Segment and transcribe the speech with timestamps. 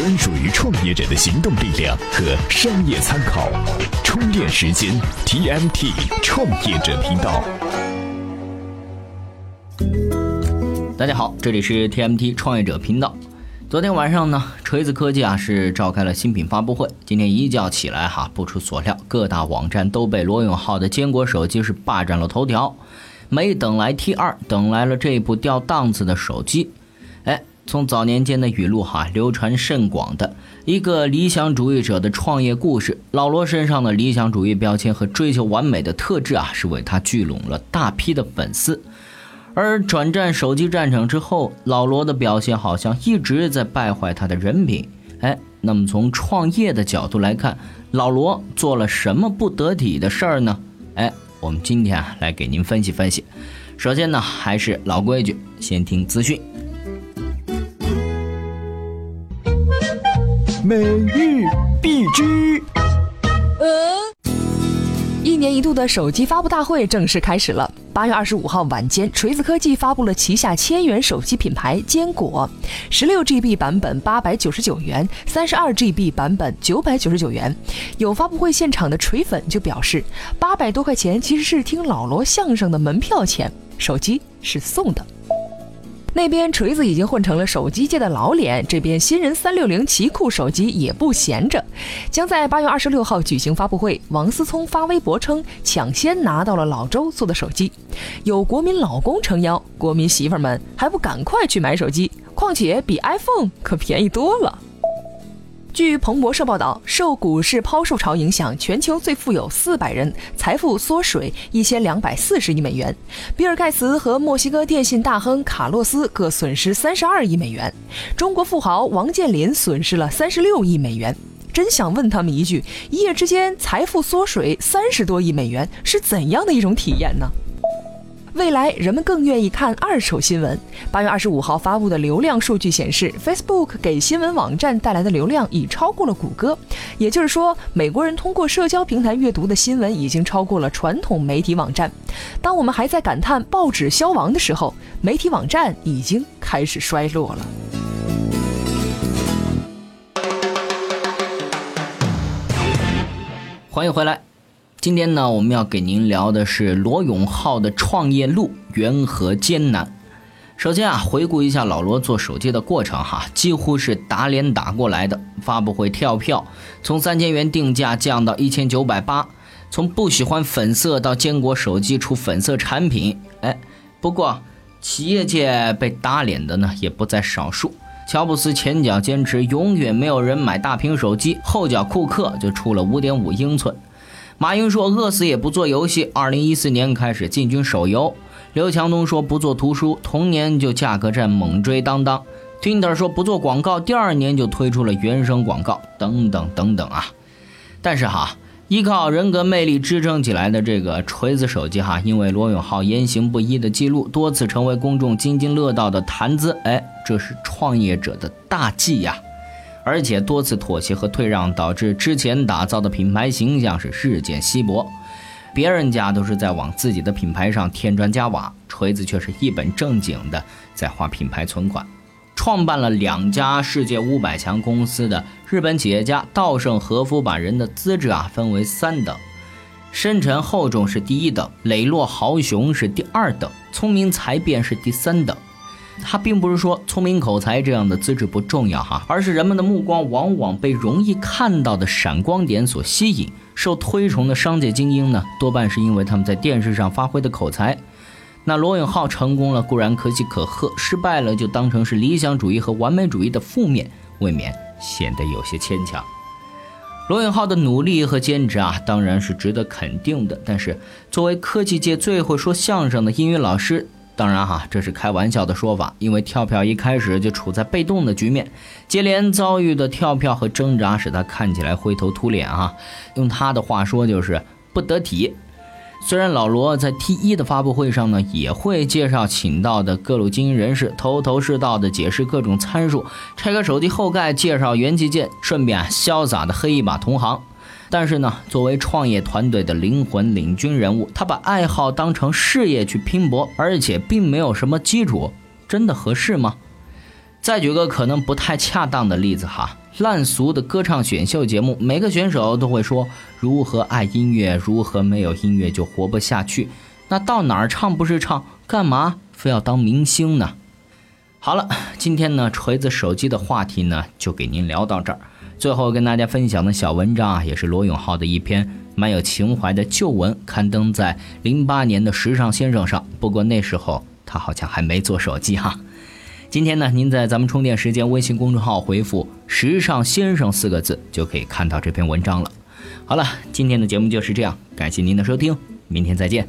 [0.00, 3.50] 专属于创业者的行动力量和商业参考。
[4.02, 5.92] 充电时间，TMT
[6.22, 7.44] 创业者频道。
[10.96, 13.14] 大家好，这里是 TMT 创业者频道。
[13.68, 16.88] 昨天晚上呢，锤子科技啊是召开了新品发布会。
[17.04, 22.74] 今天一觉起来哈，不出所料，各大网站都被罗永浩的坚果手机是霸占了头条。
[23.28, 26.70] 没等来 T 二，等来了这部掉档次的手机。
[27.70, 30.34] 从早年间的语录哈，流传甚广的
[30.64, 38.82] 一个理想主义者的创业故事，老罗身上的理想主义标签和追求完美的特质啊，是为他聚拢了大批的粉丝。
[39.54, 44.88] 而转战手机战场之后，老罗的表现好像一直在败坏他的人品。
[45.20, 47.56] 哎，那么从创业的角度来看，
[47.92, 50.58] 老罗做了什么不得体的事儿呢？
[50.96, 51.12] 哎。
[51.38, 53.24] 我们今天啊，来给您分析分析。
[53.78, 56.38] 首先呢，还是老规矩，先听资讯。
[60.70, 61.42] 每日
[61.82, 62.62] 必知。
[65.24, 67.68] 一年一度的手机发布大会正式开始了。
[67.92, 72.48] 八月二十五号晚间，锤子科技发布了旗下千元手机品牌坚果，
[72.88, 77.52] 十六 GB 版本八百九十九元，三十二 GB 版本九百九十九元。
[77.98, 80.04] 有发布会现场的锤粉就表示，
[80.38, 85.04] 八百多块钱其实是听老罗相声的门票钱，手机是送的。
[86.12, 91.64] 那边锤子已经混成了手机界的老脸，这边新人三六零奇酷手机也不闲着，
[92.10, 94.00] 将在八月二十六号举行发布会。
[94.08, 97.70] 王思聪发微博称，抢先拿到了老周做的手机，
[98.24, 102.10] 有国民老公撑腰，国民媳妇们还不赶快去买手机？
[102.34, 104.58] 况且比 iPhone 可便宜多了。
[105.72, 112.94] 据彭博社报道，受股市抛售潮影响，全球最富有四百人财富缩水一千两百四十亿美元。
[113.36, 117.72] 比尔·盖茨和墨西哥电信大亨卡洛斯各损失三十二亿美元，
[118.16, 121.14] 中国富豪王健林损失了三十六亿美元。
[121.52, 127.30] 真想问他们一句：一夜之间财富缩水三十多亿美元，是怎样的一种体验呢？
[128.34, 130.58] 未来人们更愿意看二手新闻。
[130.90, 136.56] 八月二十五号发布的流量数据显示，Facebook 给新闻网站带来的流量已超过了谷歌。
[136.98, 141.90] 也就是说，美国人通过社交平台阅读的新闻已经超过了传统媒体网站。
[142.40, 147.46] 当我们还在感叹报纸消亡的时候，媒体网站已经开始衰落了。
[153.70, 154.29] 欢迎回来。
[154.80, 159.92] 今天呢，我们要给您聊的是罗永浩的创业路缘何艰难。
[160.56, 165.20] 首先啊，回顾一下老罗做手机的过程哈，几乎是打脸打过来的。
[165.42, 166.46] 发布会跳票，
[166.82, 169.28] 从三千元定价降到一千九百八，
[169.70, 173.20] 从不喜欢粉色到坚果手机出粉色产品。
[173.42, 173.60] 哎，
[174.00, 174.40] 不过
[174.80, 177.74] 企业界被打脸的呢也不在少数。
[178.08, 183.76] 乔布斯前脚坚持永远没有人买大屏手机，后脚库克就出了五点五英寸。
[184.42, 188.14] 马云说：“饿死也不做游戏。”二零一四年开始进军手游。
[188.54, 192.22] 刘强东说：“不做图书。”同年就价格战猛追当当。
[192.62, 195.78] Tinder 说：“不做广告。”第二年就推出了原生广告。
[195.98, 197.04] 等等等等啊！
[197.82, 198.34] 但是哈，
[198.68, 206.56] 依靠人格魅力支撑起来的这个锤子手机哈，因为罗永浩言行不一的记录，多次成为公众津津乐道的谈资。
[206.64, 209.14] 哎，这是创业者的大忌呀！
[209.84, 214.86] 而且多次妥协和退让，导致之前打造的品牌形象是日渐稀薄。
[215.52, 220.42] 别人家都是在往自己的品牌上添砖加瓦，锤子却是一本正经的
[220.74, 221.84] 在花品牌存款。
[222.36, 229.14] 创办了两家世界五百强公司的日本企业家稻盛和夫把人的资质啊分为三等：
[229.92, 235.36] 深沉厚重是第一等，磊落豪雄是第二等，聪明才辩是第三等。
[236.02, 243.30] 他并不是说聪明口才这样的资质不重要哈，而是人们的目光往往被容易看到的闪光点所吸引。
[243.54, 247.76] 受推崇的商界精英呢，多半是因为他们在电视上发挥的口才。
[248.44, 253.90] 那罗永浩成功了固然可喜可贺，失败了就当成是理想主义和完美主义的负面，
[254.20, 256.02] 未免显得有些牵强。
[257.10, 260.40] 罗永浩的努力和坚持啊，当然是值得肯定的。
[260.44, 260.78] 但是
[261.10, 263.86] 作为科技界最会说相声的英语老师。
[264.16, 268.50] 当然哈，这是开玩笑的说法，因为跳票一开始就处在被动的局面，
[268.86, 272.74] 接连遭遇的跳票和挣扎使他看起来灰头土脸啊。
[273.14, 274.42] 用他的话说就是
[274.74, 275.34] 不得体。
[276.02, 283.04] 虽然老罗在 T 一的发布会上呢，也会介绍请到的各路精英人士，头头是道的解释各种参数，
[283.36, 287.42] 拆开手机后盖介绍元器件，顺便啊潇洒的黑一把同行。
[287.90, 295.32] 但是呢，作为创业团队的灵魂领军人物，他把爱好当成事业去拼搏，而且并没有什么基础，
[295.68, 296.54] 真的合适吗？
[297.42, 303.08] 再举个可能不太恰当的例子哈，烂俗的歌唱选秀节目，每个选手都会说
[303.40, 306.68] 如何爱音乐，如何没有音乐就活不下去。
[307.08, 310.54] 那到哪儿唱不是唱，干嘛非要当明星呢？
[311.40, 315.18] 好了，今天呢锤子手机的话题呢就给您聊到这儿。
[315.60, 323.06] 最后跟大家分享的小文章啊，也是罗永浩的一篇蛮有情怀的旧文，刊登在零八年的《时尚先生》上。
[323.20, 325.78] 不过那时候他好像还没做手机哈。
[326.48, 332.50] 今天呢，您在咱们充电时间微信公众号回复“时尚先生”四个字，就可以看到这篇文章了。
[333.04, 335.54] 好了，今天的节目就是这样，感谢您的收听，
[335.88, 336.48] 明天再见。